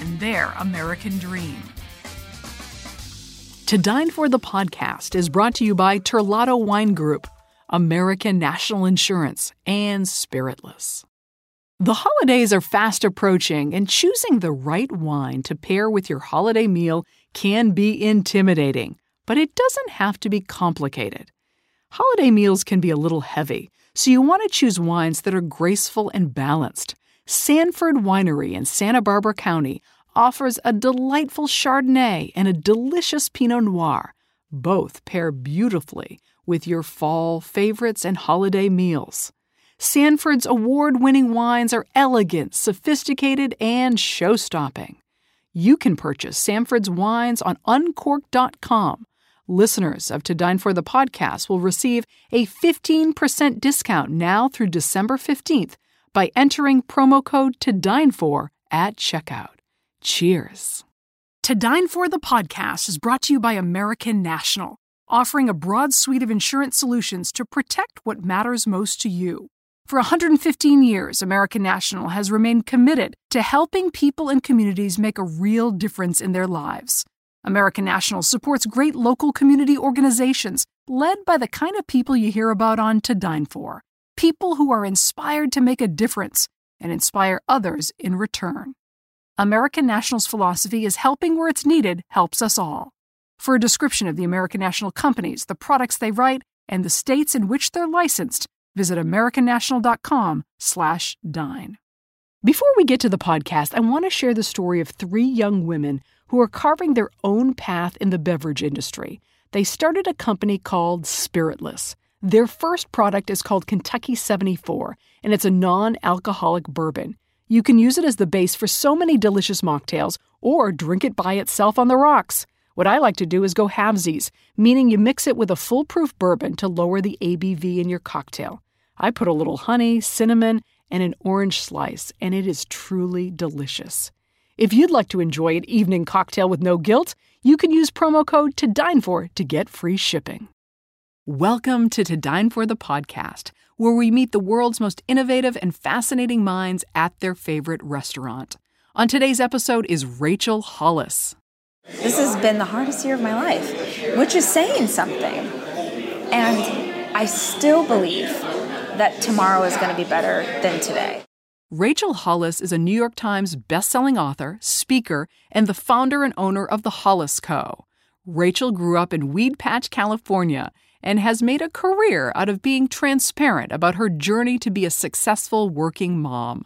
[0.00, 1.62] and their American dream.
[3.66, 7.26] To Dine for the podcast is brought to you by Terlato Wine Group,
[7.68, 11.04] American National Insurance, and Spiritless.
[11.78, 16.66] The holidays are fast approaching, and choosing the right wine to pair with your holiday
[16.66, 17.04] meal
[17.34, 18.96] can be intimidating,
[19.26, 21.30] but it doesn't have to be complicated.
[21.92, 25.40] Holiday meals can be a little heavy, so you want to choose wines that are
[25.40, 26.94] graceful and balanced.
[27.30, 29.82] Sanford Winery in Santa Barbara County
[30.16, 34.14] offers a delightful Chardonnay and a delicious Pinot Noir.
[34.50, 39.30] Both pair beautifully with your fall favorites and holiday meals.
[39.78, 44.96] Sanford's award winning wines are elegant, sophisticated, and show stopping.
[45.52, 49.04] You can purchase Sanford's wines on uncorked.com.
[49.46, 55.18] Listeners of To Dine for the podcast will receive a 15% discount now through December
[55.18, 55.74] 15th
[56.12, 59.58] by entering promo code To Dine For at checkout.
[60.02, 60.84] Cheers.
[61.42, 64.76] To Dine For the podcast is brought to you by American National,
[65.08, 69.48] offering a broad suite of insurance solutions to protect what matters most to you.
[69.86, 75.24] For 115 years, American National has remained committed to helping people and communities make a
[75.24, 77.04] real difference in their lives.
[77.42, 82.50] American National supports great local community organizations led by the kind of people you hear
[82.50, 83.82] about on To Dine For
[84.18, 86.48] people who are inspired to make a difference
[86.80, 88.74] and inspire others in return.
[89.38, 92.90] American National's philosophy is helping where it's needed helps us all.
[93.38, 97.36] For a description of the American National companies, the products they write, and the states
[97.36, 101.78] in which they're licensed, visit americannational.com/dine.
[102.44, 105.64] Before we get to the podcast, I want to share the story of three young
[105.64, 109.20] women who are carving their own path in the beverage industry.
[109.52, 111.94] They started a company called Spiritless.
[112.22, 117.16] Their first product is called Kentucky 74, and it's a non alcoholic bourbon.
[117.46, 121.14] You can use it as the base for so many delicious mocktails or drink it
[121.14, 122.44] by itself on the rocks.
[122.74, 126.18] What I like to do is go halvesies, meaning you mix it with a foolproof
[126.18, 128.62] bourbon to lower the ABV in your cocktail.
[128.96, 134.10] I put a little honey, cinnamon, and an orange slice, and it is truly delicious.
[134.56, 138.26] If you'd like to enjoy an evening cocktail with no guilt, you can use promo
[138.26, 140.48] code to dine for to get free shipping.
[141.30, 145.76] Welcome to To Dine For the podcast, where we meet the world's most innovative and
[145.76, 148.56] fascinating minds at their favorite restaurant.
[148.94, 151.36] On today's episode is Rachel Hollis.
[151.84, 155.46] This has been the hardest year of my life, which is saying something.
[156.32, 158.30] And I still believe
[158.96, 161.24] that tomorrow is going to be better than today.
[161.70, 166.64] Rachel Hollis is a New York Times bestselling author, speaker, and the founder and owner
[166.64, 167.84] of the Hollis Co.
[168.24, 170.72] Rachel grew up in Weedpatch, California,
[171.02, 174.90] and has made a career out of being transparent about her journey to be a
[174.90, 176.64] successful working mom.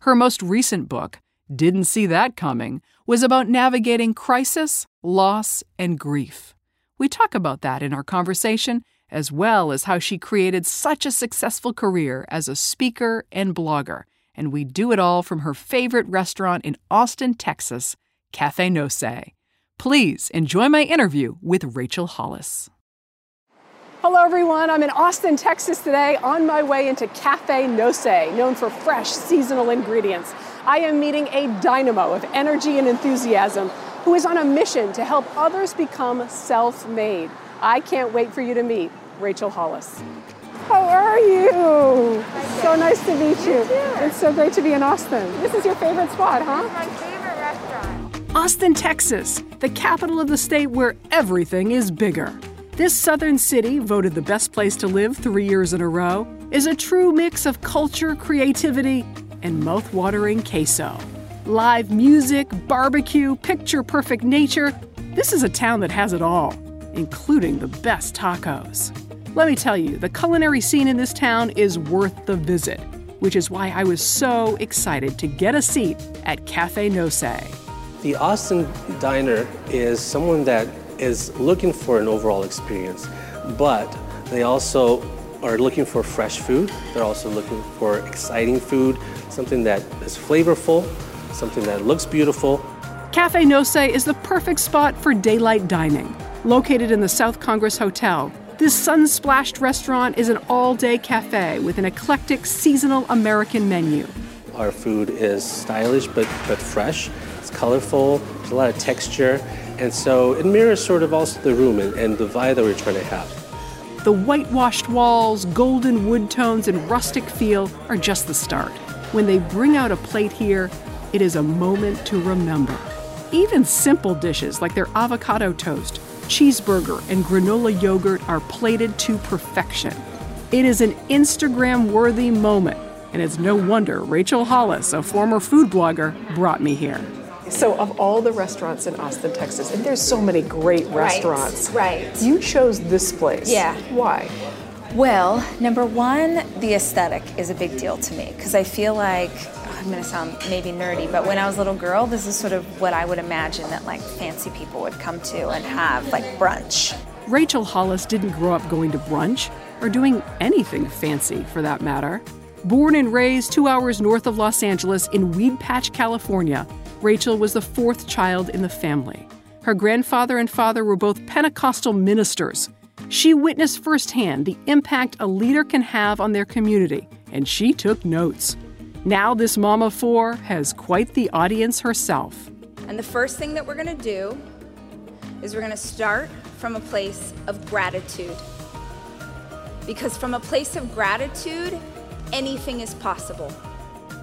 [0.00, 1.20] Her most recent book,
[1.54, 6.54] Didn't See That Coming, was about navigating crisis, loss, and grief.
[6.98, 11.12] We talk about that in our conversation, as well as how she created such a
[11.12, 14.04] successful career as a speaker and blogger.
[14.34, 17.96] And we do it all from her favorite restaurant in Austin, Texas,
[18.32, 19.32] Cafe No Sé.
[19.78, 22.70] Please enjoy my interview with Rachel Hollis.
[24.14, 24.70] Hello, everyone.
[24.70, 29.10] I'm in Austin, Texas today on my way into Cafe No Sé, known for fresh
[29.10, 30.32] seasonal ingredients.
[30.64, 33.70] I am meeting a dynamo of energy and enthusiasm
[34.04, 37.28] who is on a mission to help others become self made.
[37.60, 40.00] I can't wait for you to meet Rachel Hollis.
[40.68, 42.22] How are you?
[42.22, 43.58] Hi, so nice to meet you.
[43.58, 44.04] You too.
[44.04, 45.26] It's so great to be in Austin.
[45.40, 46.62] This is your favorite spot, huh?
[46.68, 48.36] My favorite restaurant.
[48.36, 52.32] Austin, Texas, the capital of the state where everything is bigger.
[52.76, 56.66] This southern city, voted the best place to live three years in a row, is
[56.66, 59.04] a true mix of culture, creativity,
[59.42, 60.98] and mouth-watering queso.
[61.46, 64.76] Live music, barbecue, picture perfect nature.
[65.14, 66.52] This is a town that has it all,
[66.94, 68.90] including the best tacos.
[69.36, 72.80] Let me tell you, the culinary scene in this town is worth the visit,
[73.20, 77.40] which is why I was so excited to get a seat at Cafe No Sé.
[78.02, 78.68] The Austin
[78.98, 80.66] Diner is someone that
[81.04, 83.06] is looking for an overall experience,
[83.58, 83.96] but
[84.30, 85.02] they also
[85.42, 86.72] are looking for fresh food.
[86.92, 88.98] They're also looking for exciting food,
[89.28, 90.82] something that is flavorful,
[91.32, 92.64] something that looks beautiful.
[93.12, 96.16] Cafe No Sé is the perfect spot for daylight dining.
[96.44, 101.58] Located in the South Congress Hotel, this sun splashed restaurant is an all day cafe
[101.58, 104.06] with an eclectic seasonal American menu.
[104.54, 109.40] Our food is stylish but, but fresh, it's colorful, there's a lot of texture,
[109.78, 112.74] and so it mirrors sort of also the room and, and the vibe that we're
[112.74, 113.28] trying to have.
[114.04, 118.72] The whitewashed walls, golden wood tones, and rustic feel are just the start.
[119.12, 120.70] When they bring out a plate here,
[121.12, 122.76] it is a moment to remember.
[123.32, 129.94] Even simple dishes like their avocado toast, cheeseburger, and granola yogurt are plated to perfection.
[130.52, 132.78] It is an Instagram worthy moment,
[133.12, 137.00] and it's no wonder Rachel Hollis, a former food blogger, brought me here.
[137.50, 142.06] So, of all the restaurants in Austin, Texas, and there's so many great restaurants, right.
[142.06, 142.22] right.
[142.22, 143.50] You chose this place.
[143.50, 143.76] Yeah.
[143.92, 144.28] Why?
[144.94, 149.30] Well, number one, the aesthetic is a big deal to me because I feel like
[149.34, 152.36] oh, I'm gonna sound maybe nerdy, but when I was a little girl, this is
[152.36, 156.06] sort of what I would imagine that like fancy people would come to and have
[156.12, 156.96] like brunch.
[157.26, 159.50] Rachel Hollis didn't grow up going to brunch
[159.80, 162.22] or doing anything fancy for that matter.
[162.64, 166.68] Born and raised two hours north of Los Angeles in Weedpatch, California,
[167.04, 169.28] Rachel was the fourth child in the family.
[169.62, 172.70] Her grandfather and father were both Pentecostal ministers.
[173.10, 178.02] She witnessed firsthand the impact a leader can have on their community, and she took
[178.06, 178.56] notes.
[179.04, 182.50] Now, this mom of four has quite the audience herself.
[182.88, 184.34] And the first thing that we're gonna do
[185.42, 188.34] is we're gonna start from a place of gratitude.
[189.84, 191.78] Because from a place of gratitude,
[192.32, 193.52] anything is possible.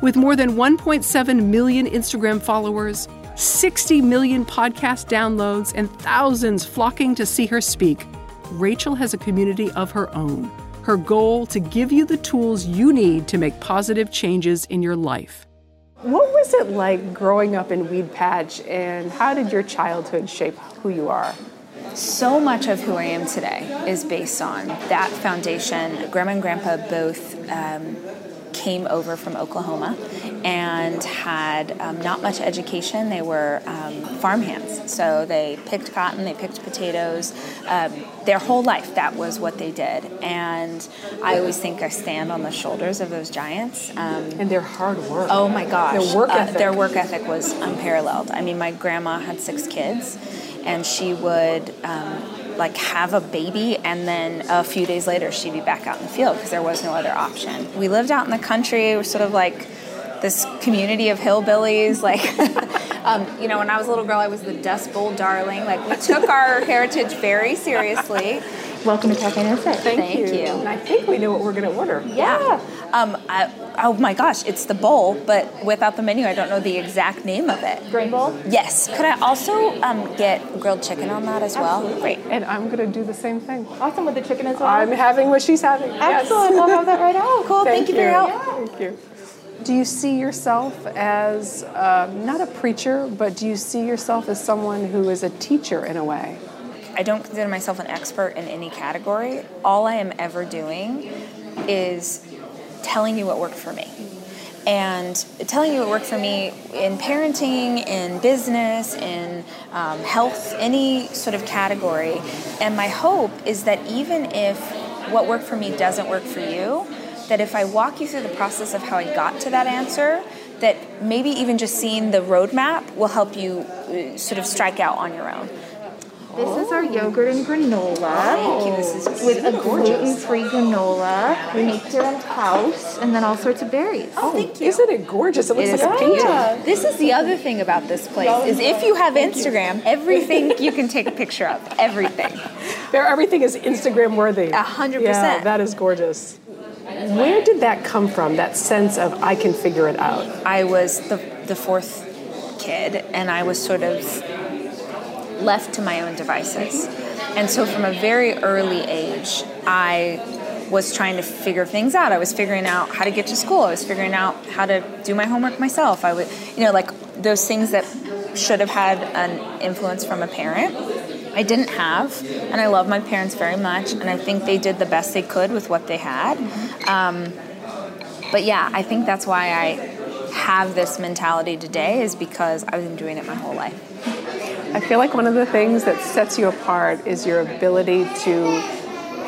[0.02, 7.26] With more than 1.7 million Instagram followers, 60 million podcast downloads, and thousands flocking to
[7.26, 8.06] see her speak,
[8.52, 10.52] Rachel has a community of her own
[10.84, 14.96] her goal to give you the tools you need to make positive changes in your
[14.96, 15.46] life.
[16.02, 20.90] What was it like growing up in Weedpatch, and how did your childhood shape who
[20.90, 21.36] you are?
[21.94, 26.10] So much of who I am today is based on that foundation.
[26.10, 27.96] Grandma and Grandpa both um,
[28.64, 29.98] came over from Oklahoma
[30.44, 33.10] and had um, not much education.
[33.10, 37.34] They were um, farmhands, so they picked cotton, they picked potatoes.
[37.68, 37.92] Um,
[38.26, 40.06] their whole life, that was what they did.
[40.22, 40.88] And
[41.24, 43.90] I always think I stand on the shoulders of those giants.
[43.92, 45.28] Um, and their hard work.
[45.32, 46.56] Oh my gosh, their work ethic.
[46.56, 48.30] Uh, their work ethic was unparalleled.
[48.32, 50.18] I mean, my grandma had six kids,
[50.64, 55.54] and she would um, like have a baby and then a few days later she'd
[55.54, 57.78] be back out in the field because there was no other option.
[57.78, 59.68] We lived out in the country, we're sort of like
[60.22, 62.24] this community of hillbillies like
[63.04, 65.66] um, you know when i was a little girl i was the dust bowl darling
[65.66, 68.40] like we took our heritage very seriously
[68.86, 70.26] welcome to cafe no thank, thank you.
[70.26, 70.46] you.
[70.46, 72.04] and i think we know what we're going to order.
[72.08, 72.60] Yeah,
[72.94, 73.52] um, I,
[73.84, 77.26] oh my gosh it's the bowl but without the menu i don't know the exact
[77.26, 77.92] name of it.
[77.92, 78.38] Grain bowl?
[78.48, 78.88] Yes.
[78.88, 81.80] Could i also um, get grilled chicken on that as well?
[81.82, 82.02] Absolutely.
[82.02, 82.20] great.
[82.32, 83.68] And i'm going to do the same thing.
[83.80, 84.68] Awesome with the chicken as well?
[84.68, 85.92] I'm having what she's having.
[85.92, 86.52] Excellent.
[86.52, 86.52] Yes.
[86.52, 87.46] we'll have that right out.
[87.52, 87.64] Cool.
[87.64, 88.68] Thank, thank you for your help.
[88.68, 88.98] Thank you.
[89.64, 94.44] Do you see yourself as um, not a preacher, but do you see yourself as
[94.44, 96.40] someone who is a teacher in a way?
[96.96, 99.46] I don't consider myself an expert in any category.
[99.64, 101.12] All I am ever doing
[101.68, 102.26] is
[102.84, 103.88] telling you what worked for me.
[104.68, 105.16] And
[105.48, 111.34] telling you what worked for me in parenting, in business, in um, health, any sort
[111.34, 112.22] of category.
[112.60, 114.60] And my hope is that even if
[115.12, 116.86] what worked for me doesn't work for you,
[117.28, 120.22] that if I walk you through the process of how I got to that answer,
[120.60, 124.98] that maybe even just seeing the roadmap will help you uh, sort of strike out
[124.98, 125.50] on your own.
[126.36, 128.00] This is our yogurt and granola.
[128.00, 128.76] Thank you.
[128.78, 131.54] This is with a gluten-free granola.
[131.54, 134.12] We make here in house, and then all sorts of berries.
[134.16, 134.68] Oh, thank you.
[134.68, 135.50] Isn't it gorgeous?
[135.50, 136.20] It looks It like a painting.
[136.20, 136.62] Yeah.
[136.64, 140.72] This is the other thing about this place is if you have Instagram, everything you
[140.72, 141.62] can take a picture of.
[141.78, 142.32] Everything.
[142.92, 144.50] There, everything is Instagram worthy.
[144.52, 145.46] A hundred percent.
[145.46, 146.38] that is gorgeous.
[146.84, 148.36] Where did that come from?
[148.36, 150.26] That sense of I can figure it out.
[150.46, 152.06] I was the the fourth
[152.60, 153.96] kid, and I was sort of
[155.42, 156.86] left to my own devices.
[157.36, 162.12] And so, from a very early age, I was trying to figure things out.
[162.12, 163.62] I was figuring out how to get to school.
[163.62, 166.06] I was figuring out how to do my homework myself.
[166.06, 166.90] I would, you know, like
[167.22, 167.86] those things that
[168.36, 170.76] should have had an influence from a parent.
[171.34, 174.80] I didn't have, and I love my parents very much, and I think they did
[174.80, 176.38] the best they could with what they had.
[176.88, 177.32] Um,
[178.32, 179.92] but yeah, I think that's why I
[180.34, 183.91] have this mentality today is because I've been doing it my whole life.
[184.74, 188.62] I feel like one of the things that sets you apart is your ability to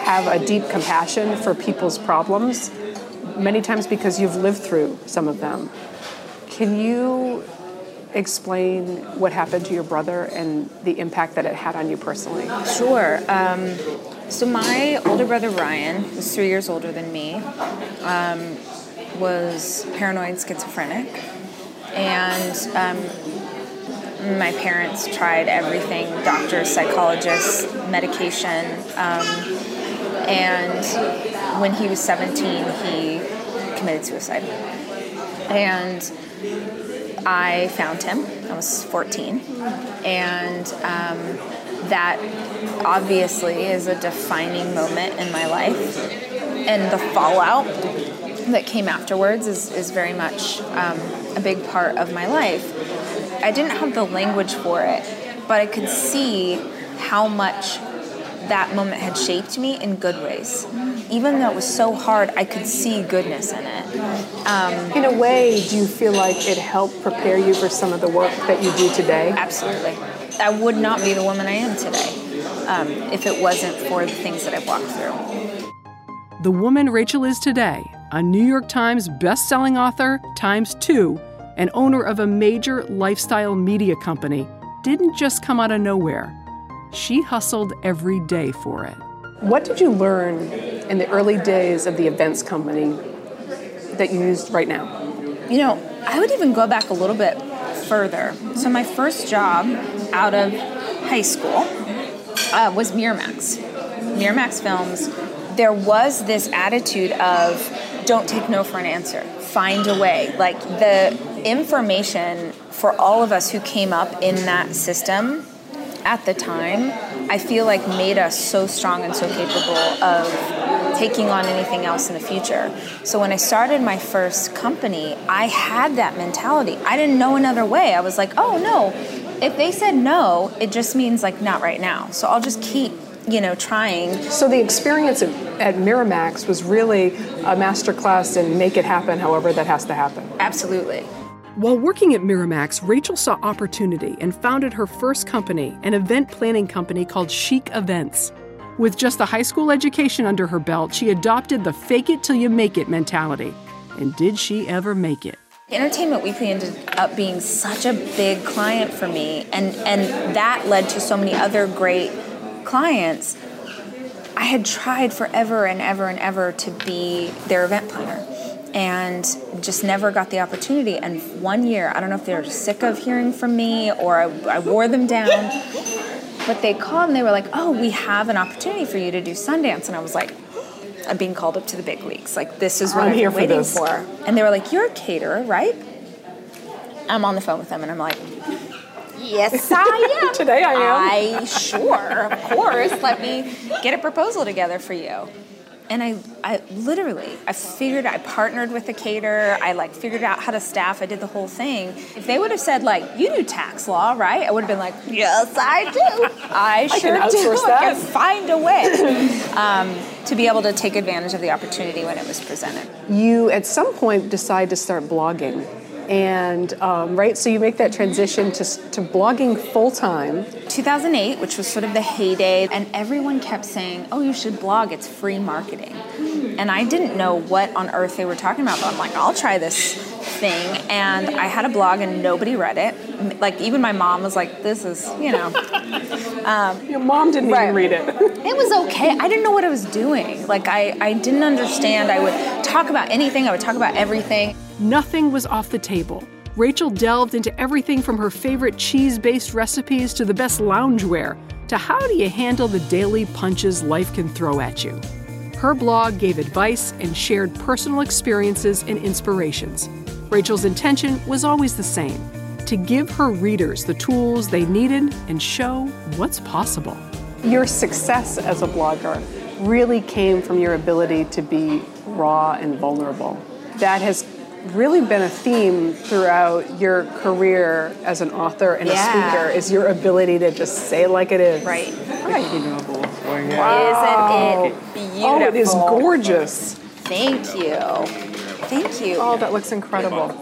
[0.04, 2.72] have a deep compassion for people's problems,
[3.38, 5.70] many times because you've lived through some of them.
[6.50, 7.44] Can you
[8.14, 12.48] explain what happened to your brother and the impact that it had on you personally?
[12.66, 13.20] Sure.
[13.28, 13.76] Um,
[14.30, 17.36] so my older brother Ryan was three years older than me.
[18.02, 18.58] Um,
[19.20, 21.08] was paranoid schizophrenic,
[21.94, 22.98] and um,
[24.38, 28.66] my parents tried everything: doctors, psychologists, medication.
[28.96, 29.28] Um,
[30.28, 34.44] and when he was 17, he committed suicide.
[35.50, 36.02] And
[37.26, 38.26] I found him.
[38.52, 39.40] I was 14,
[40.06, 41.20] and um,
[41.90, 42.20] that
[42.86, 45.98] obviously is a defining moment in my life.
[46.68, 47.66] And the fallout
[48.52, 51.00] that came afterwards is, is very much um,
[51.36, 52.64] a big part of my life.
[53.44, 55.04] I didn't have the language for it,
[55.48, 56.56] but I could see
[56.98, 57.78] how much
[58.48, 60.66] that moment had shaped me in good ways.
[61.12, 64.48] Even though it was so hard, I could see goodness in it.
[64.48, 68.02] Um, in a way, do you feel like it helped prepare you for some of
[68.02, 69.30] the work that you do today?
[69.32, 69.96] Absolutely.
[70.40, 74.12] I would not be the woman I am today um, if it wasn't for the
[74.12, 75.72] things that I've walked through.
[76.44, 81.20] The woman Rachel is today, a New York Times best-selling author, times two,
[81.58, 84.48] and owner of a major lifestyle media company,
[84.84, 86.36] didn't just come out of nowhere.
[86.92, 88.96] She hustled every day for it.
[89.42, 90.38] What did you learn
[90.90, 92.98] in the early days of the events company
[93.98, 95.02] that you used right now?
[95.50, 97.42] You know, I would even go back a little bit
[97.86, 98.34] further.
[98.56, 99.66] So, my first job
[100.14, 101.68] out of high school
[102.54, 103.58] uh, was Miramax.
[104.18, 105.10] Miramax Films.
[105.58, 110.34] There was this attitude of don't take no for an answer, find a way.
[110.38, 115.46] Like the information for all of us who came up in that system
[116.06, 116.92] at the time,
[117.30, 122.10] I feel like made us so strong and so capable of taking on anything else
[122.10, 122.72] in the future.
[123.04, 126.78] So when I started my first company, I had that mentality.
[126.86, 127.94] I didn't know another way.
[127.94, 128.92] I was like, oh no,
[129.42, 132.10] if they said no, it just means like not right now.
[132.12, 132.92] So I'll just keep
[133.28, 134.22] you know, trying.
[134.24, 135.30] So the experience at,
[135.62, 140.30] at Miramax was really a masterclass in make it happen however that has to happen.
[140.40, 141.06] Absolutely.
[141.56, 146.66] While working at Miramax, Rachel saw opportunity and founded her first company, an event planning
[146.66, 148.32] company called Chic Events.
[148.80, 152.38] With just a high school education under her belt, she adopted the fake it till
[152.38, 153.54] you make it mentality.
[154.00, 155.38] And did she ever make it?
[155.70, 160.90] Entertainment Weekly ended up being such a big client for me, and, and that led
[160.90, 162.12] to so many other great
[162.66, 163.38] clients.
[164.36, 168.26] I had tried forever and ever and ever to be their event planner
[168.74, 169.24] and
[169.62, 170.98] just never got the opportunity.
[170.98, 174.20] And one year, I don't know if they were sick of hearing from me or
[174.20, 174.26] I,
[174.56, 175.28] I wore them down,
[176.48, 179.22] but they called and they were like, "Oh, we have an opportunity for you to
[179.22, 180.34] do Sundance," and I was like.
[181.06, 182.38] I'm being called up to the big leagues.
[182.38, 183.78] Like this is what I'm I've here been for waiting this.
[183.78, 183.90] for.
[184.26, 185.76] And they were like, "You're a caterer, right?"
[187.10, 188.16] I'm on the phone with them, and I'm like,
[189.20, 190.34] Yes, I am.
[190.34, 191.42] Today I am.
[191.42, 193.02] I sure, of course.
[193.02, 195.28] Let me get a proposal together for you.
[195.94, 199.60] And I, I literally, I figured, I partnered with a caterer.
[199.62, 201.04] I like figured out how to staff.
[201.04, 201.90] I did the whole thing.
[201.90, 204.80] If they would have said like, "You do tax law, right?" I would have been
[204.80, 206.00] like, "Yes, I do.
[206.50, 207.22] I, I sure do.
[207.22, 208.86] outsource I can find a way."
[209.56, 209.96] um,
[210.26, 212.90] to be able to take advantage of the opportunity when it was presented.
[213.08, 215.64] You at some point decide to start blogging.
[216.10, 220.46] And um, right, so you make that transition to, to blogging full time.
[220.70, 224.92] 2008, which was sort of the heyday, and everyone kept saying, "Oh, you should blog.
[224.92, 225.94] It's free marketing."
[226.58, 229.34] And I didn't know what on earth they were talking about, but I'm like, "I'll
[229.34, 233.40] try this thing." And I had a blog, and nobody read it.
[233.40, 235.50] Like even my mom was like, "This is, you know."
[236.90, 237.64] Your mom didn't Right.
[237.64, 238.04] even read it.
[238.44, 239.10] It was okay.
[239.18, 240.46] I didn't know what I was doing.
[240.48, 242.12] Like I, I didn't understand.
[242.12, 243.48] I would talk about anything.
[243.48, 244.56] I would talk about everything.
[244.80, 246.24] Nothing was off the table.
[246.56, 251.38] Rachel delved into everything from her favorite cheese based recipes to the best loungewear
[251.68, 255.00] to how do you handle the daily punches life can throw at you.
[255.58, 259.88] Her blog gave advice and shared personal experiences and inspirations.
[260.30, 262.20] Rachel's intention was always the same
[262.66, 265.86] to give her readers the tools they needed and show
[266.18, 266.98] what's possible.
[267.44, 269.22] Your success as a blogger
[269.60, 273.40] really came from your ability to be raw and vulnerable.
[273.78, 274.24] That has
[274.72, 278.94] really been a theme throughout your career as an author and Yeah.
[278.94, 278.98] a
[279.32, 281.64] speaker is your ability to just say it like it is.
[281.66, 281.94] Right.
[281.94, 282.30] Wow.
[284.66, 285.26] Isn't it beautiful?
[285.26, 286.74] Oh, it is gorgeous.
[287.04, 287.78] Thank you.
[288.68, 289.18] Thank you.
[289.20, 290.36] Oh, that looks incredible.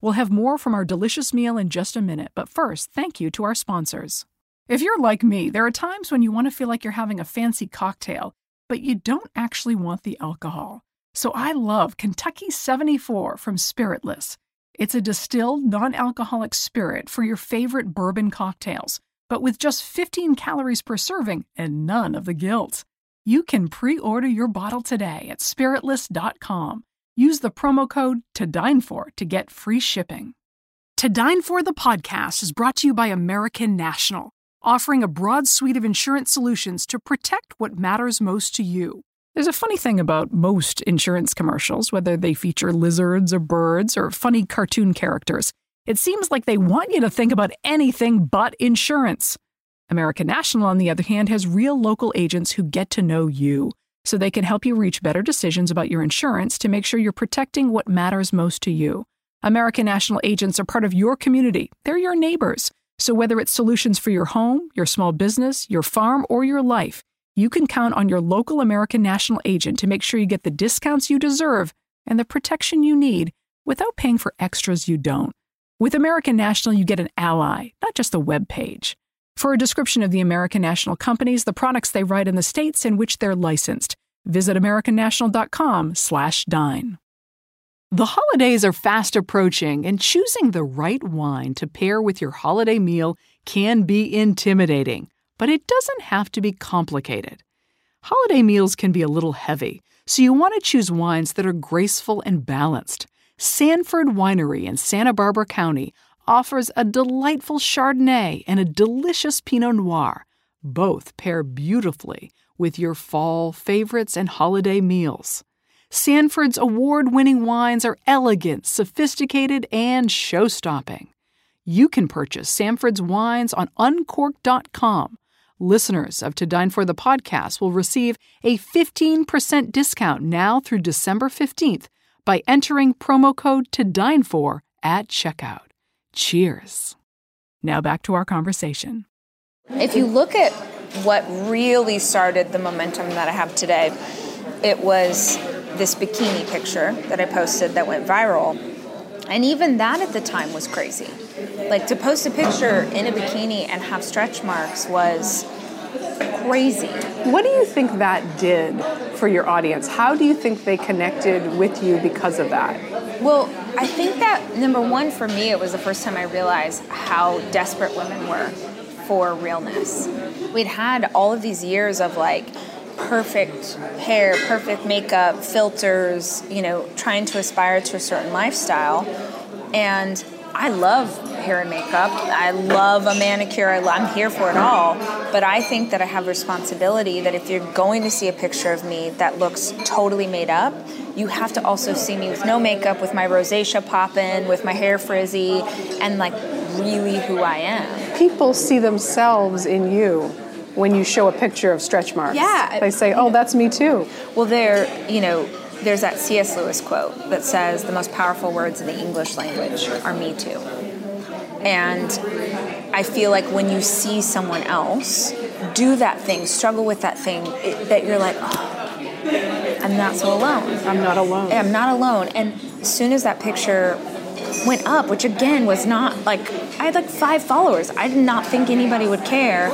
[0.00, 3.30] We'll have more from our delicious meal in just a minute, but first, thank you
[3.32, 4.24] to our sponsors.
[4.68, 7.20] If you're like me, there are times when you want to feel like you're having
[7.20, 8.32] a fancy cocktail,
[8.68, 10.82] but you don't actually want the alcohol.
[11.14, 14.36] So I love Kentucky 74 from Spiritless.
[14.74, 20.34] It's a distilled, non alcoholic spirit for your favorite bourbon cocktails, but with just 15
[20.34, 22.84] calories per serving and none of the guilt.
[23.24, 26.84] You can pre order your bottle today at spiritless.com.
[27.16, 30.32] Use the promo code to dine for to get free shipping.
[30.96, 35.48] To Dine For the podcast is brought to you by American National, offering a broad
[35.48, 39.02] suite of insurance solutions to protect what matters most to you.
[39.34, 44.10] There's a funny thing about most insurance commercials, whether they feature lizards or birds or
[44.10, 45.52] funny cartoon characters.
[45.86, 49.38] It seems like they want you to think about anything but insurance.
[49.88, 53.72] American National, on the other hand, has real local agents who get to know you,
[54.04, 57.12] so they can help you reach better decisions about your insurance to make sure you're
[57.12, 59.04] protecting what matters most to you.
[59.42, 62.70] American National agents are part of your community, they're your neighbors.
[62.98, 67.02] So whether it's solutions for your home, your small business, your farm, or your life,
[67.36, 70.50] you can count on your local American National agent to make sure you get the
[70.50, 71.72] discounts you deserve
[72.06, 73.32] and the protection you need
[73.64, 75.32] without paying for extras you don't.
[75.78, 78.96] With American National, you get an ally, not just a web page.
[79.36, 82.84] For a description of the American National companies, the products they write in the states
[82.84, 83.96] in which they're licensed,
[84.26, 86.98] visit americannational.com/dine.
[87.92, 92.78] The holidays are fast approaching, and choosing the right wine to pair with your holiday
[92.78, 95.08] meal can be intimidating,
[95.40, 97.42] but it doesn't have to be complicated.
[98.02, 101.54] Holiday meals can be a little heavy, so you want to choose wines that are
[101.54, 103.06] graceful and balanced.
[103.38, 105.94] Sanford Winery in Santa Barbara County
[106.26, 110.26] offers a delightful Chardonnay and a delicious Pinot Noir.
[110.62, 115.42] Both pair beautifully with your fall favorites and holiday meals.
[115.88, 121.08] Sanford's award winning wines are elegant, sophisticated, and show stopping.
[121.64, 125.16] You can purchase Sanford's wines on uncorked.com.
[125.62, 131.28] Listeners of To Dine For the podcast will receive a 15% discount now through December
[131.28, 131.88] 15th
[132.24, 135.66] by entering promo code To Dine For at checkout.
[136.14, 136.96] Cheers.
[137.62, 139.04] Now back to our conversation.
[139.68, 140.50] If you look at
[141.04, 143.92] what really started the momentum that I have today,
[144.64, 145.36] it was
[145.76, 148.58] this bikini picture that I posted that went viral.
[149.28, 151.10] And even that at the time was crazy.
[151.68, 155.44] Like to post a picture in a bikini and have stretch marks was
[156.44, 156.88] crazy.
[157.30, 158.82] What do you think that did
[159.16, 159.86] for your audience?
[159.86, 163.20] How do you think they connected with you because of that?
[163.20, 163.46] Well,
[163.78, 167.40] I think that number one for me, it was the first time I realized how
[167.50, 168.48] desperate women were
[169.06, 170.08] for realness.
[170.54, 172.46] We'd had all of these years of like
[172.96, 179.06] perfect hair, perfect makeup, filters, you know, trying to aspire to a certain lifestyle.
[179.74, 180.24] And
[180.54, 182.10] I love hair and makeup.
[182.10, 183.68] I love a manicure.
[183.68, 184.94] I am here for it all.
[185.32, 188.72] But I think that I have responsibility that if you're going to see a picture
[188.72, 190.74] of me that looks totally made up,
[191.16, 194.72] you have to also see me with no makeup, with my rosacea popping, with my
[194.72, 195.60] hair frizzy,
[196.00, 196.32] and like
[196.78, 198.18] really who I am.
[198.18, 200.28] People see themselves in you
[200.74, 202.36] when you show a picture of stretch marks.
[202.36, 202.78] Yeah.
[202.78, 204.06] They say, oh, that's me too.
[204.36, 205.48] Well, they're, you know,
[205.82, 206.56] there's that C.S.
[206.56, 210.58] Lewis quote that says the most powerful words in the English language are me too.
[211.62, 212.10] And
[212.94, 215.32] I feel like when you see someone else
[215.74, 218.80] do that thing, struggle with that thing, it, that you're like, oh,
[219.82, 220.78] I'm not so alone.
[220.86, 221.52] I'm not alone.
[221.52, 222.28] I'm not alone.
[222.28, 223.98] And as soon as that picture
[224.66, 226.40] went up, which again was not like,
[226.80, 227.90] I had like five followers.
[227.90, 229.70] I did not think anybody would care.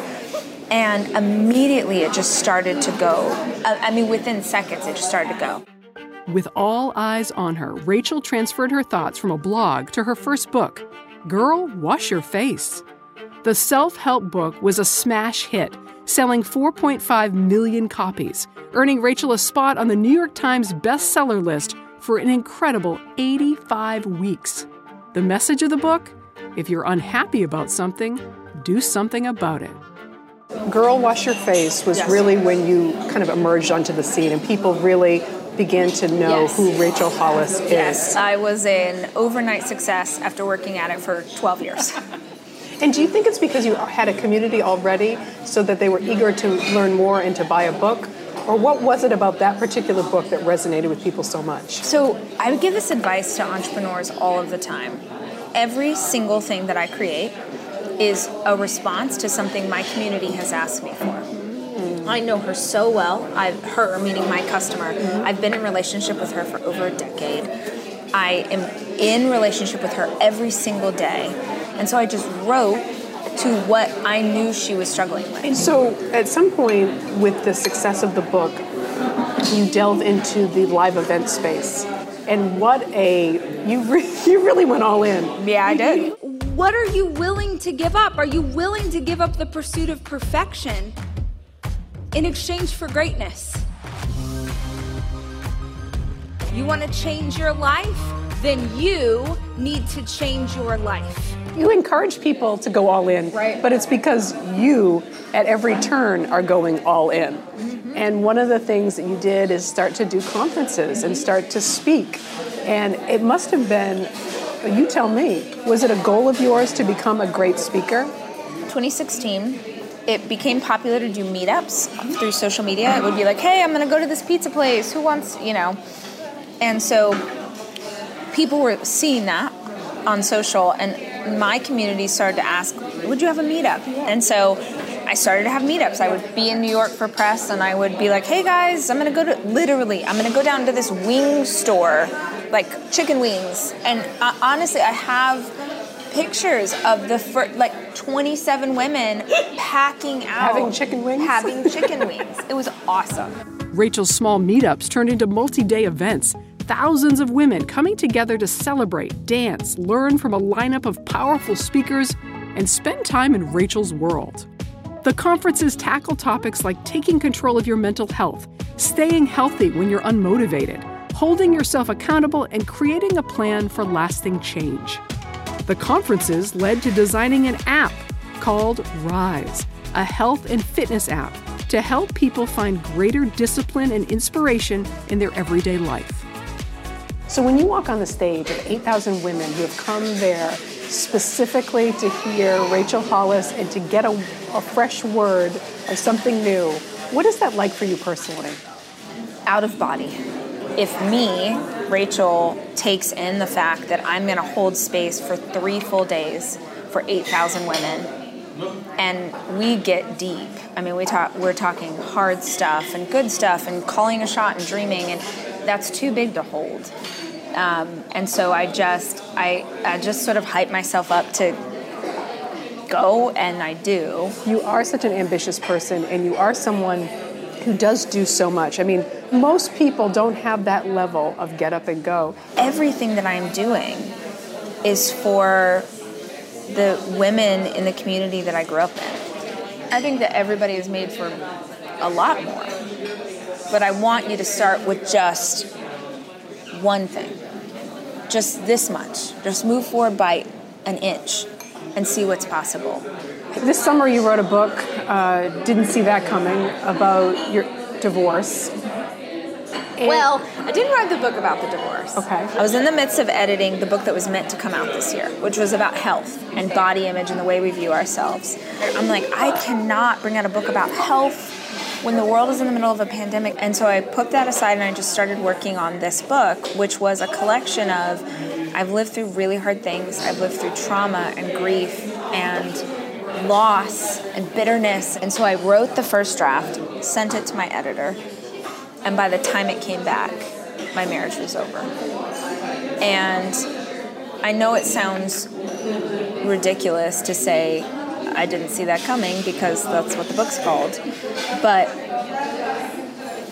[0.70, 3.30] And immediately it just started to go.
[3.64, 5.75] I mean, within seconds, it just started to go.
[6.28, 10.50] With all eyes on her, Rachel transferred her thoughts from a blog to her first
[10.50, 10.82] book,
[11.28, 12.82] Girl, Wash Your Face.
[13.44, 19.38] The self help book was a smash hit, selling 4.5 million copies, earning Rachel a
[19.38, 24.66] spot on the New York Times bestseller list for an incredible 85 weeks.
[25.14, 26.12] The message of the book?
[26.56, 28.20] If you're unhappy about something,
[28.64, 29.70] do something about it.
[30.70, 32.10] Girl Wash Your Face was yes.
[32.10, 35.22] really when you kind of emerged onto the scene and people really
[35.56, 36.56] began to know yes.
[36.56, 37.70] who Rachel Hollis is.
[37.70, 41.92] Yes, I was an overnight success after working at it for 12 years.
[42.82, 46.00] and do you think it's because you had a community already so that they were
[46.00, 48.08] eager to learn more and to buy a book?
[48.46, 51.70] Or what was it about that particular book that resonated with people so much?
[51.70, 55.00] So, I would give this advice to entrepreneurs all of the time.
[55.52, 57.32] Every single thing that I create
[57.98, 61.45] is a response to something my community has asked me for.
[62.08, 63.24] I know her so well.
[63.36, 64.94] I her meaning my customer.
[64.94, 65.26] Mm-hmm.
[65.26, 67.44] I've been in relationship with her for over a decade.
[68.14, 68.60] I am
[68.98, 71.26] in relationship with her every single day.
[71.78, 72.82] And so I just wrote
[73.38, 75.44] to what I knew she was struggling with.
[75.44, 78.52] And so at some point with the success of the book,
[79.52, 81.84] you delve into the live event space.
[82.26, 85.46] And what a you re- you really went all in.
[85.46, 86.14] Yeah, I did.
[86.56, 88.16] What are you willing to give up?
[88.16, 90.94] Are you willing to give up the pursuit of perfection
[92.16, 93.54] in exchange for greatness?
[96.54, 98.00] You want to change your life?
[98.40, 101.36] Then you need to change your life.
[101.58, 103.60] You encourage people to go all in, Right.
[103.60, 105.02] but it's because you,
[105.34, 107.34] at every turn, are going all in.
[107.34, 107.92] Mm-hmm.
[107.94, 111.50] And one of the things that you did is start to do conferences and start
[111.50, 112.18] to speak.
[112.64, 114.08] And it must have been,
[114.74, 118.04] you tell me, was it a goal of yours to become a great speaker?
[118.72, 119.75] 2016,
[120.06, 122.96] it became popular to do meetups through social media.
[122.96, 124.92] It would be like, hey, I'm going to go to this pizza place.
[124.92, 125.76] Who wants, you know?
[126.60, 127.12] And so
[128.34, 129.52] people were seeing that
[130.06, 133.86] on social, and my community started to ask, would you have a meetup?
[133.88, 134.56] And so
[135.06, 136.00] I started to have meetups.
[136.00, 138.88] I would be in New York for press, and I would be like, hey guys,
[138.88, 142.08] I'm going to go to, literally, I'm going to go down to this wing store,
[142.50, 143.74] like chicken wings.
[143.84, 145.50] And uh, honestly, I have
[146.16, 149.22] pictures of the fir- like 27 women
[149.56, 151.26] packing out Having chicken wings?
[151.26, 153.32] having chicken wings it was awesome
[153.72, 156.34] Rachel's small meetups turned into multi day events.
[156.60, 162.14] Thousands of women coming together to celebrate, dance, learn from a lineup of powerful speakers,
[162.56, 164.46] and spend time in Rachel's world.
[165.04, 168.48] The conferences tackle topics like taking control of your mental health,
[168.78, 174.98] staying healthy when you're unmotivated, holding yourself accountable, and creating a plan for lasting change.
[175.66, 177.92] The conferences led to designing an app
[178.40, 181.34] called Rise, a health and fitness app
[181.68, 186.24] to help people find greater discipline and inspiration in their everyday life.
[187.28, 191.92] So when you walk on the stage of 8,000 women who have come there specifically
[191.92, 195.50] to hear Rachel Hollis and to get a, a fresh word
[195.88, 196.70] of something new,
[197.10, 198.52] what is that like for you personally?
[199.46, 200.10] out of body
[200.76, 201.56] if me
[201.90, 206.58] rachel takes in the fact that i'm going to hold space for three full days
[206.96, 208.06] for 8000 women.
[208.98, 210.48] And we get deep.
[210.76, 214.56] I mean we talk we're talking hard stuff and good stuff and calling a shot
[214.56, 215.20] and dreaming and
[215.68, 216.90] that's too big to hold.
[217.54, 221.54] Um, and so i just I, I just sort of hype myself up to
[222.88, 224.30] go and i do.
[224.46, 227.08] You are such an ambitious person and you are someone
[227.66, 228.78] who does do so much.
[228.78, 232.36] I mean, most people don't have that level of get up and go.
[232.56, 233.96] everything that I'm doing
[234.84, 235.82] is for
[236.74, 239.92] the women in the community that I grew up in.
[239.92, 241.26] I think that everybody is made for
[242.00, 242.66] a lot more.
[243.72, 245.66] But I want you to start with just
[246.80, 247.32] one thing.
[248.30, 249.32] Just this much.
[249.42, 250.46] Just move forward by
[250.86, 251.46] an inch
[251.96, 253.00] and see what's possible.
[253.56, 254.76] This summer you wrote a book,
[255.06, 257.64] uh, didn't see that coming, about your
[258.00, 258.70] divorce.
[259.98, 262.16] And- Well, I didn't write the book about the divorce.
[262.16, 262.46] Okay.
[262.58, 264.92] I was in the midst of editing the book that was meant to come out
[264.92, 268.58] this year, which was about health and body image and the way we view ourselves.
[268.94, 271.52] I'm like, I cannot bring out a book about health
[272.04, 273.54] when the world is in the middle of a pandemic.
[273.58, 277.00] And so I put that aside and I just started working on this book, which
[277.00, 278.22] was a collection of
[278.74, 280.20] I've lived through really hard things.
[280.20, 281.98] I've lived through trauma and grief
[282.34, 282.70] and
[283.44, 285.16] loss and bitterness.
[285.16, 288.16] And so I wrote the first draft, sent it to my editor,
[289.04, 290.32] and by the time it came back,
[290.94, 291.78] my marriage was over.
[293.00, 293.54] And
[294.42, 295.48] I know it sounds
[296.44, 301.00] ridiculous to say I didn't see that coming because that's what the book's called.
[301.62, 301.88] But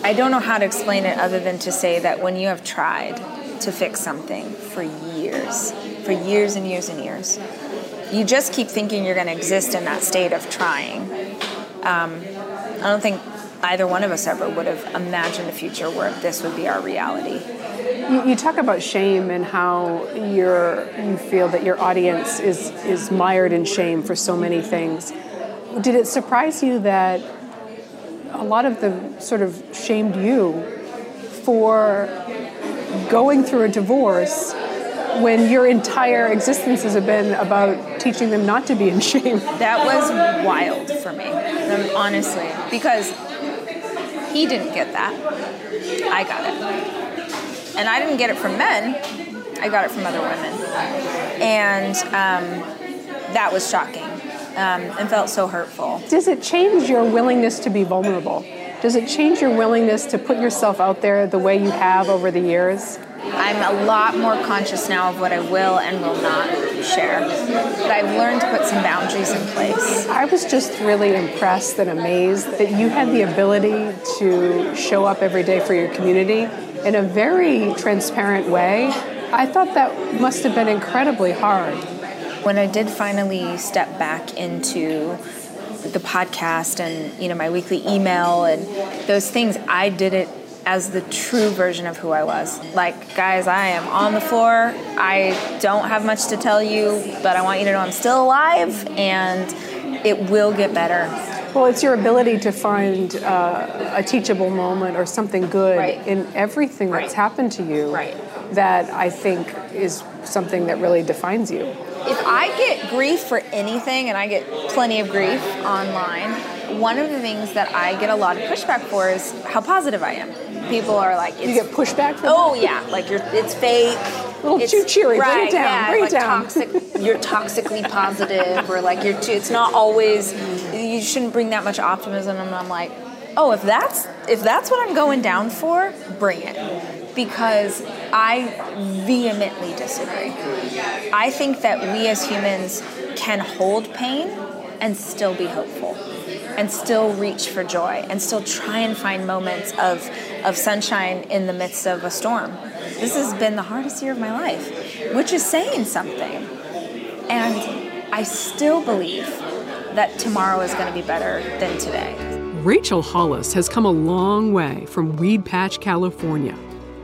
[0.03, 2.63] I don't know how to explain it other than to say that when you have
[2.63, 3.17] tried
[3.61, 5.71] to fix something for years,
[6.03, 7.39] for years and years and years,
[8.11, 11.01] you just keep thinking you're going to exist in that state of trying.
[11.83, 13.21] Um, I don't think
[13.63, 16.81] either one of us ever would have imagined a future where this would be our
[16.81, 17.43] reality.
[18.11, 23.51] You, you talk about shame and how you feel that your audience is, is mired
[23.51, 25.11] in shame for so many things.
[25.81, 27.21] Did it surprise you that
[28.31, 30.61] a lot of them sort of shamed you
[31.43, 32.07] for
[33.09, 34.53] going through a divorce
[35.21, 39.39] when your entire existences have been about teaching them not to be in shame?
[39.59, 40.11] That was
[40.45, 41.29] wild for me,
[41.93, 43.09] honestly, because
[44.31, 45.13] he didn't get that.
[46.11, 47.77] I got it.
[47.77, 48.95] And I didn't get it from men,
[49.59, 50.53] I got it from other women.
[51.41, 52.75] And um,
[53.33, 54.03] that was shocking
[54.55, 56.01] um, and felt so hurtful.
[56.09, 58.45] Does it change your willingness to be vulnerable?
[58.81, 62.31] Does it change your willingness to put yourself out there the way you have over
[62.31, 62.99] the years?
[63.33, 66.49] I'm a lot more conscious now of what I will and will not
[66.83, 67.21] share.
[67.21, 70.07] But I've learned to put some boundaries in place.
[70.07, 75.21] I was just really impressed and amazed that you had the ability to show up
[75.21, 76.47] every day for your community
[76.85, 78.87] in a very transparent way.
[79.31, 81.75] I thought that must have been incredibly hard.
[82.43, 85.17] When I did finally step back into
[85.91, 88.63] the podcast and you know my weekly email and
[89.07, 90.29] those things, I did it
[90.65, 92.59] as the true version of who I was.
[92.73, 94.73] Like, guys, I am on the floor.
[94.97, 98.23] I don't have much to tell you, but I want you to know I'm still
[98.23, 99.53] alive and
[100.05, 101.07] it will get better.
[101.53, 106.05] Well, it's your ability to find uh, a teachable moment or something good Right.
[106.07, 107.13] in everything that's Right.
[107.13, 108.15] happened to you Right.
[108.55, 111.61] that I think is something that really defines you.
[112.07, 116.35] If I get grief for anything, and I get plenty of grief online,
[116.79, 120.03] one of the things that I get a lot of pushback for is how positive
[120.03, 120.69] I am.
[120.69, 123.97] People are like, it's, You get pushback from oh yeah, like you're, it's fake.
[124.43, 126.41] Little it's, too cheery, bring it down, yeah, bring it like down.
[126.43, 129.31] Toxic, you're toxically positive, or like you're too.
[129.31, 130.33] It's not always.
[130.73, 132.37] You shouldn't bring that much optimism.
[132.37, 132.91] And I'm like,
[133.37, 138.47] oh, if that's if that's what I'm going down for, bring it, because I
[139.05, 140.33] vehemently disagree.
[141.13, 142.83] I think that we as humans
[143.15, 144.29] can hold pain
[144.79, 145.97] and still be hopeful
[146.57, 150.09] and still reach for joy and still try and find moments of,
[150.43, 152.51] of sunshine in the midst of a storm.
[152.99, 156.47] This has been the hardest year of my life, which is saying something.
[157.29, 159.25] And I still believe
[159.95, 162.15] that tomorrow is going to be better than today.
[162.61, 166.57] Rachel Hollis has come a long way from Weedpatch, California,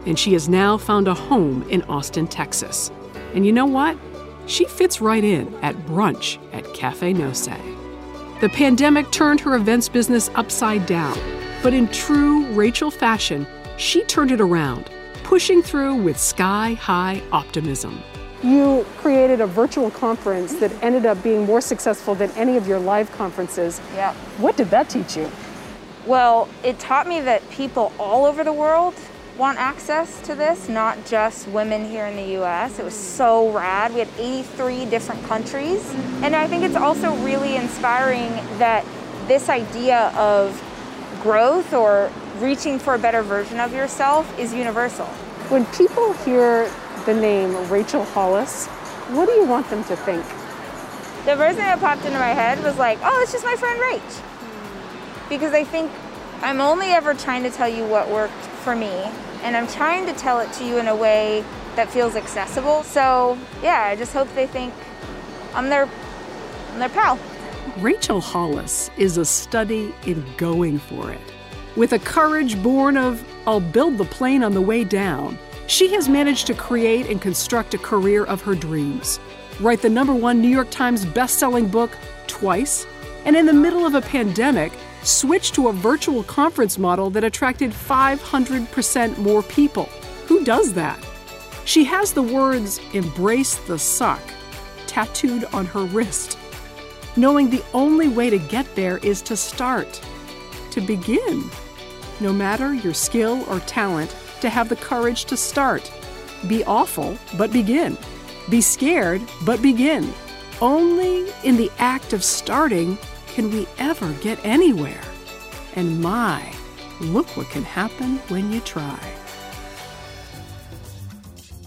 [0.05, 2.91] and she has now found a home in Austin, Texas.
[3.35, 3.97] And you know what?
[4.47, 7.70] She fits right in at brunch at Cafe No Sé.
[8.41, 11.15] The pandemic turned her events business upside down,
[11.61, 13.45] but in true Rachel fashion,
[13.77, 14.89] she turned it around,
[15.21, 18.01] pushing through with sky high optimism.
[18.41, 22.79] You created a virtual conference that ended up being more successful than any of your
[22.79, 23.79] live conferences.
[23.93, 24.15] Yeah.
[24.39, 25.29] What did that teach you?
[26.07, 28.95] Well, it taught me that people all over the world
[29.41, 32.77] want access to this, not just women here in the US.
[32.77, 33.91] It was so rad.
[33.91, 35.91] We had 83 different countries.
[36.21, 38.85] And I think it's also really inspiring that
[39.27, 40.55] this idea of
[41.23, 45.07] growth or reaching for a better version of yourself is universal.
[45.49, 46.71] When people hear
[47.07, 48.67] the name Rachel Hollis,
[49.07, 50.23] what do you want them to think?
[51.25, 53.79] The first thing that popped into my head was like, oh, it's just my friend
[53.81, 55.29] Rach.
[55.29, 55.91] Because I think
[56.43, 59.09] I'm only ever trying to tell you what worked for me,
[59.43, 61.43] and I'm trying to tell it to you in a way
[61.75, 62.83] that feels accessible.
[62.83, 64.73] So, yeah, I just hope they think
[65.53, 65.89] I'm their,
[66.71, 67.19] I'm their pal.
[67.77, 71.21] Rachel Hollis is a study in going for it.
[71.75, 76.09] With a courage born of, I'll build the plane on the way down, she has
[76.09, 79.19] managed to create and construct a career of her dreams.
[79.61, 81.91] Write the number one New York Times bestselling book
[82.27, 82.85] twice,
[83.25, 87.71] and in the middle of a pandemic, switch to a virtual conference model that attracted
[87.71, 89.85] 500% more people.
[90.27, 90.99] Who does that?
[91.65, 94.21] She has the words, embrace the suck,
[94.87, 96.37] tattooed on her wrist
[97.15, 100.01] knowing the only way to get there is to start,
[100.71, 101.43] to begin.
[102.19, 105.91] No matter your skill or talent, to have the courage to start.
[106.47, 107.97] Be awful, but begin.
[108.49, 110.11] Be scared, but begin.
[110.61, 112.97] Only in the act of starting
[113.33, 115.01] can we ever get anywhere.
[115.75, 116.53] And my,
[116.99, 118.99] look what can happen when you try.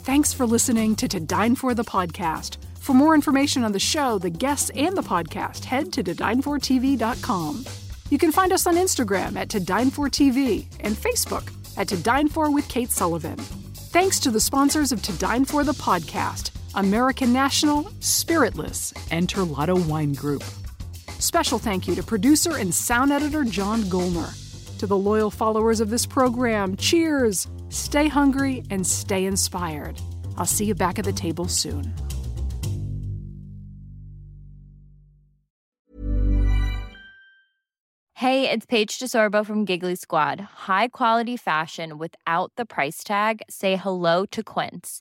[0.04, 2.58] Thanks for listening to To Dine For the podcast.
[2.78, 7.64] For more information on the show, the guests, and the podcast, head to todinefortv.com.
[8.10, 11.96] You can find us on Instagram at To Dine For TV and Facebook at To
[11.96, 13.38] Dine For with Kate Sullivan.
[13.38, 19.82] Thanks to the sponsors of To Dine For the podcast, American National, Spiritless, and Terlato
[19.86, 20.44] Wine Group.
[21.24, 24.30] Special thank you to producer and sound editor John Golner.
[24.78, 29.98] To the loyal followers of this program, cheers, stay hungry, and stay inspired.
[30.36, 31.94] I'll see you back at the table soon.
[38.12, 40.40] Hey, it's Paige DeSorbo from Giggly Squad.
[40.40, 43.40] High quality fashion without the price tag.
[43.48, 45.00] Say hello to Quince.